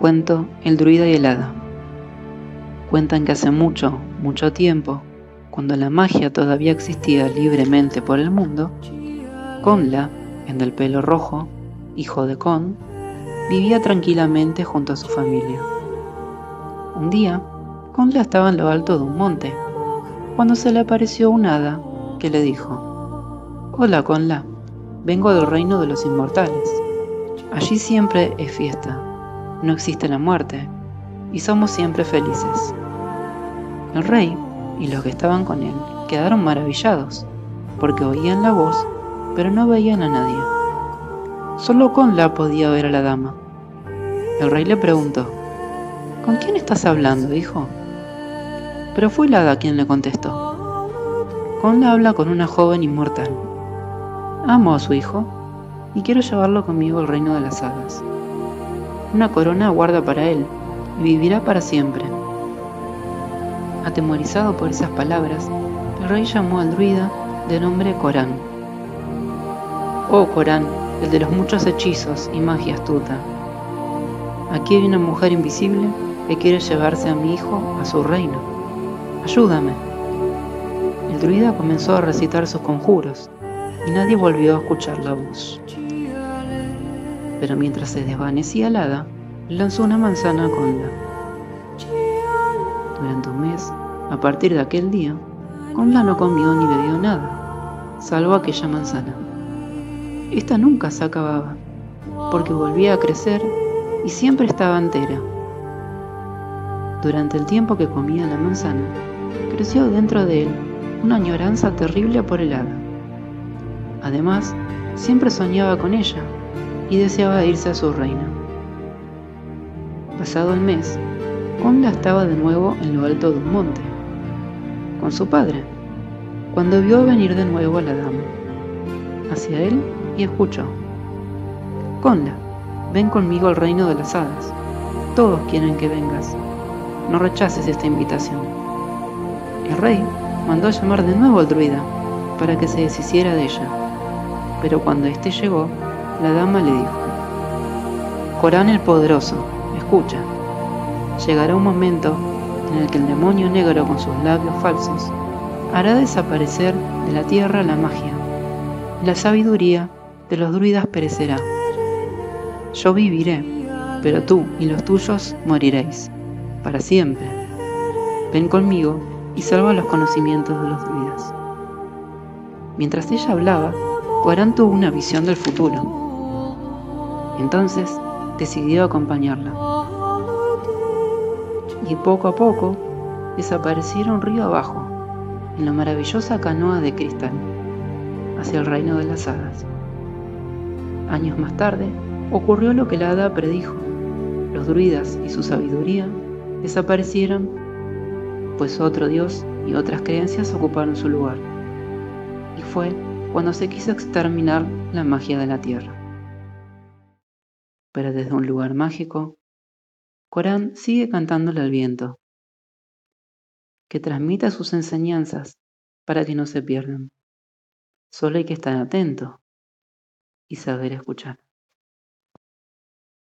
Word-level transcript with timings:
Cuento 0.00 0.46
El 0.64 0.78
druida 0.78 1.06
y 1.06 1.12
el 1.12 1.26
hada. 1.26 1.52
Cuentan 2.88 3.26
que 3.26 3.32
hace 3.32 3.50
mucho, 3.50 3.98
mucho 4.22 4.50
tiempo, 4.50 5.02
cuando 5.50 5.76
la 5.76 5.90
magia 5.90 6.32
todavía 6.32 6.72
existía 6.72 7.28
libremente 7.28 8.00
por 8.00 8.18
el 8.18 8.30
mundo, 8.30 8.70
Conla, 9.60 10.08
en 10.46 10.56
del 10.56 10.72
pelo 10.72 11.02
rojo, 11.02 11.48
hijo 11.96 12.26
de 12.26 12.38
Con, 12.38 12.78
vivía 13.50 13.82
tranquilamente 13.82 14.64
junto 14.64 14.94
a 14.94 14.96
su 14.96 15.06
familia. 15.06 15.60
Un 16.96 17.10
día, 17.10 17.42
Conla 17.92 18.22
estaba 18.22 18.48
en 18.48 18.56
lo 18.56 18.68
alto 18.68 18.96
de 18.96 19.04
un 19.04 19.18
monte, 19.18 19.52
cuando 20.34 20.54
se 20.54 20.72
le 20.72 20.80
apareció 20.80 21.28
un 21.28 21.44
hada 21.44 21.78
que 22.18 22.30
le 22.30 22.40
dijo, 22.40 23.70
Hola 23.76 24.02
Conla, 24.02 24.46
vengo 25.04 25.34
del 25.34 25.46
reino 25.46 25.78
de 25.78 25.88
los 25.88 26.06
inmortales. 26.06 26.72
Allí 27.52 27.78
siempre 27.78 28.32
es 28.38 28.50
fiesta 28.50 29.09
no 29.62 29.72
existe 29.72 30.08
la 30.08 30.18
muerte 30.18 30.68
y 31.32 31.40
somos 31.40 31.70
siempre 31.70 32.04
felices. 32.04 32.74
El 33.94 34.04
rey 34.04 34.36
y 34.78 34.88
los 34.88 35.02
que 35.02 35.10
estaban 35.10 35.44
con 35.44 35.62
él 35.62 35.74
quedaron 36.08 36.42
maravillados 36.42 37.26
porque 37.78 38.04
oían 38.04 38.42
la 38.42 38.52
voz 38.52 38.86
pero 39.36 39.50
no 39.50 39.66
veían 39.68 40.02
a 40.02 40.08
nadie. 40.08 40.38
Solo 41.58 41.92
Conla 41.92 42.34
podía 42.34 42.70
ver 42.70 42.86
a 42.86 42.90
la 42.90 43.02
dama. 43.02 43.34
El 44.40 44.50
rey 44.50 44.64
le 44.64 44.76
preguntó, 44.76 45.30
¿Con 46.24 46.36
quién 46.36 46.56
estás 46.56 46.84
hablando, 46.84 47.34
hijo? 47.34 47.66
Pero 48.94 49.10
fue 49.10 49.26
el 49.26 49.34
hada 49.34 49.56
quien 49.56 49.76
le 49.76 49.86
contestó. 49.86 50.88
Conla 51.62 51.92
habla 51.92 52.12
con 52.14 52.28
una 52.28 52.46
joven 52.46 52.82
inmortal. 52.82 53.30
Amo 54.46 54.74
a 54.74 54.78
su 54.78 54.94
hijo 54.94 55.24
y 55.94 56.02
quiero 56.02 56.20
llevarlo 56.20 56.64
conmigo 56.64 56.98
al 56.98 57.08
reino 57.08 57.34
de 57.34 57.40
las 57.40 57.62
hadas 57.62 58.02
una 59.12 59.30
corona 59.32 59.70
guarda 59.70 60.02
para 60.02 60.28
él 60.28 60.46
y 61.00 61.02
vivirá 61.02 61.40
para 61.40 61.60
siempre. 61.60 62.04
Atemorizado 63.84 64.56
por 64.56 64.70
esas 64.70 64.90
palabras, 64.90 65.48
el 66.02 66.08
rey 66.08 66.24
llamó 66.24 66.60
al 66.60 66.70
druida 66.70 67.10
de 67.48 67.60
nombre 67.60 67.94
Corán. 67.94 68.28
Oh 70.10 70.26
Corán, 70.26 70.66
el 71.02 71.10
de 71.10 71.20
los 71.20 71.30
muchos 71.30 71.66
hechizos 71.66 72.30
y 72.32 72.40
magia 72.40 72.74
astuta. 72.74 73.16
Aquí 74.52 74.76
hay 74.76 74.84
una 74.84 74.98
mujer 74.98 75.32
invisible 75.32 75.88
que 76.28 76.36
quiere 76.36 76.60
llevarse 76.60 77.08
a 77.08 77.14
mi 77.14 77.34
hijo 77.34 77.78
a 77.80 77.84
su 77.84 78.02
reino. 78.02 78.38
Ayúdame. 79.24 79.72
El 81.12 81.20
druida 81.20 81.56
comenzó 81.56 81.96
a 81.96 82.00
recitar 82.00 82.46
sus 82.46 82.60
conjuros 82.60 83.30
y 83.86 83.90
nadie 83.90 84.16
volvió 84.16 84.56
a 84.56 84.60
escuchar 84.60 85.04
la 85.04 85.14
voz 85.14 85.60
pero 87.40 87.56
mientras 87.56 87.88
se 87.88 88.04
desvanecía 88.04 88.68
el 88.68 88.76
hada, 88.76 89.06
lanzó 89.48 89.82
una 89.82 89.96
manzana 89.96 90.44
a 90.44 90.50
Conda. 90.50 90.90
Durante 93.00 93.30
un 93.30 93.40
mes, 93.40 93.72
a 94.10 94.20
partir 94.20 94.52
de 94.52 94.60
aquel 94.60 94.90
día, 94.90 95.16
Conda 95.74 96.02
no 96.02 96.18
comió 96.18 96.54
ni 96.54 96.66
bebió 96.66 96.98
nada, 96.98 97.96
salvo 97.98 98.34
aquella 98.34 98.68
manzana. 98.68 99.14
Esta 100.30 100.58
nunca 100.58 100.90
se 100.90 101.02
acababa, 101.02 101.56
porque 102.30 102.52
volvía 102.52 102.94
a 102.94 102.98
crecer 102.98 103.42
y 104.04 104.10
siempre 104.10 104.46
estaba 104.46 104.78
entera. 104.78 105.18
Durante 107.02 107.38
el 107.38 107.46
tiempo 107.46 107.78
que 107.78 107.88
comía 107.88 108.26
la 108.26 108.36
manzana, 108.36 108.84
creció 109.50 109.88
dentro 109.88 110.26
de 110.26 110.42
él 110.42 110.48
una 111.02 111.16
añoranza 111.16 111.74
terrible 111.74 112.22
por 112.22 112.42
el 112.42 112.52
hada. 112.52 112.76
Además, 114.02 114.54
siempre 114.94 115.30
soñaba 115.30 115.78
con 115.78 115.94
ella 115.94 116.22
y 116.90 116.98
deseaba 116.98 117.44
irse 117.44 117.70
a 117.70 117.74
su 117.74 117.92
reino. 117.92 118.20
Pasado 120.18 120.52
el 120.52 120.60
mes, 120.60 120.98
Conda 121.62 121.90
estaba 121.90 122.26
de 122.26 122.36
nuevo 122.36 122.76
en 122.82 122.96
lo 122.96 123.06
alto 123.06 123.30
de 123.30 123.38
un 123.38 123.52
monte, 123.52 123.80
con 125.00 125.12
su 125.12 125.26
padre, 125.26 125.62
cuando 126.52 126.82
vio 126.82 127.04
venir 127.04 127.34
de 127.34 127.44
nuevo 127.44 127.78
a 127.78 127.82
la 127.82 127.94
dama, 127.94 128.22
hacia 129.32 129.62
él 129.62 129.80
y 130.16 130.24
escuchó. 130.24 130.64
Conda, 132.02 132.34
ven 132.92 133.08
conmigo 133.08 133.48
al 133.48 133.56
reino 133.56 133.86
de 133.88 133.94
las 133.94 134.14
hadas. 134.14 134.52
Todos 135.14 135.40
quieren 135.48 135.76
que 135.76 135.88
vengas. 135.88 136.36
No 137.10 137.18
rechaces 137.18 137.66
esta 137.66 137.86
invitación. 137.86 138.40
El 139.68 139.76
rey 139.76 140.02
mandó 140.48 140.68
a 140.68 140.70
llamar 140.70 141.04
de 141.04 141.14
nuevo 141.14 141.40
al 141.40 141.48
druida 141.48 141.82
para 142.38 142.58
que 142.58 142.66
se 142.66 142.80
deshiciera 142.80 143.34
de 143.34 143.44
ella, 143.44 143.68
pero 144.62 144.80
cuando 144.80 145.06
éste 145.06 145.30
llegó, 145.30 145.68
la 146.22 146.32
dama 146.32 146.60
le 146.60 146.72
dijo, 146.72 147.00
Corán 148.40 148.68
el 148.68 148.80
Poderoso, 148.80 149.36
escucha, 149.78 150.18
llegará 151.26 151.56
un 151.56 151.64
momento 151.64 152.14
en 152.70 152.82
el 152.82 152.90
que 152.90 152.98
el 152.98 153.06
demonio 153.06 153.48
negro 153.48 153.86
con 153.86 153.98
sus 153.98 154.14
labios 154.22 154.54
falsos 154.60 155.10
hará 155.72 155.94
desaparecer 155.94 156.74
de 157.06 157.12
la 157.12 157.22
tierra 157.22 157.62
la 157.62 157.76
magia, 157.76 158.12
y 159.02 159.06
la 159.06 159.14
sabiduría 159.14 159.88
de 160.28 160.36
los 160.36 160.52
druidas 160.52 160.86
perecerá. 160.86 161.38
Yo 162.74 162.92
viviré, 162.92 163.44
pero 164.02 164.22
tú 164.22 164.44
y 164.58 164.66
los 164.66 164.84
tuyos 164.84 165.34
moriréis, 165.46 166.10
para 166.62 166.80
siempre. 166.80 167.26
Ven 168.32 168.48
conmigo 168.48 169.00
y 169.36 169.42
salva 169.42 169.72
los 169.72 169.86
conocimientos 169.86 170.60
de 170.60 170.68
los 170.68 170.84
druidas. 170.84 171.34
Mientras 172.76 173.10
ella 173.10 173.32
hablaba, 173.32 173.72
Corán 174.22 174.54
tuvo 174.54 174.70
una 174.72 174.90
visión 174.90 175.24
del 175.24 175.36
futuro 175.36 175.99
entonces 177.40 177.98
decidió 178.38 178.84
acompañarla. 178.84 179.52
Y 181.88 181.96
poco 181.96 182.28
a 182.28 182.34
poco 182.34 182.76
desaparecieron 183.36 184.20
río 184.20 184.44
abajo, 184.44 184.84
en 185.58 185.64
la 185.64 185.72
maravillosa 185.72 186.40
canoa 186.40 186.80
de 186.80 186.94
cristal, 186.94 187.32
hacia 188.38 188.60
el 188.60 188.66
reino 188.66 188.98
de 188.98 189.04
las 189.04 189.26
hadas. 189.26 189.64
Años 191.08 191.38
más 191.38 191.56
tarde, 191.56 191.86
ocurrió 192.30 192.74
lo 192.74 192.86
que 192.86 192.98
la 192.98 193.10
hada 193.10 193.34
predijo. 193.34 193.74
Los 194.52 194.66
druidas 194.66 195.18
y 195.24 195.30
su 195.30 195.42
sabiduría 195.42 196.06
desaparecieron, 196.62 197.48
pues 198.58 198.80
otro 198.80 199.08
dios 199.08 199.44
y 199.66 199.74
otras 199.74 200.02
creencias 200.02 200.52
ocuparon 200.52 200.94
su 200.94 201.08
lugar. 201.08 201.38
Y 202.58 202.62
fue 202.62 202.94
cuando 203.32 203.54
se 203.54 203.68
quiso 203.68 203.92
exterminar 203.92 204.64
la 204.92 205.04
magia 205.04 205.38
de 205.38 205.46
la 205.46 205.60
tierra 205.60 205.99
pero 207.92 208.12
desde 208.12 208.34
un 208.34 208.46
lugar 208.46 208.74
mágico, 208.74 209.36
Corán 210.30 210.76
sigue 210.76 211.08
cantándole 211.08 211.60
al 211.60 211.70
viento, 211.70 212.18
que 213.88 213.98
transmita 213.98 214.50
sus 214.50 214.72
enseñanzas 214.72 215.58
para 216.06 216.24
que 216.24 216.34
no 216.34 216.46
se 216.46 216.62
pierdan. 216.62 217.10
Solo 218.12 218.38
hay 218.38 218.44
que 218.44 218.54
estar 218.54 218.76
atento 218.76 219.40
y 220.48 220.56
saber 220.56 220.92
escuchar. 220.92 221.38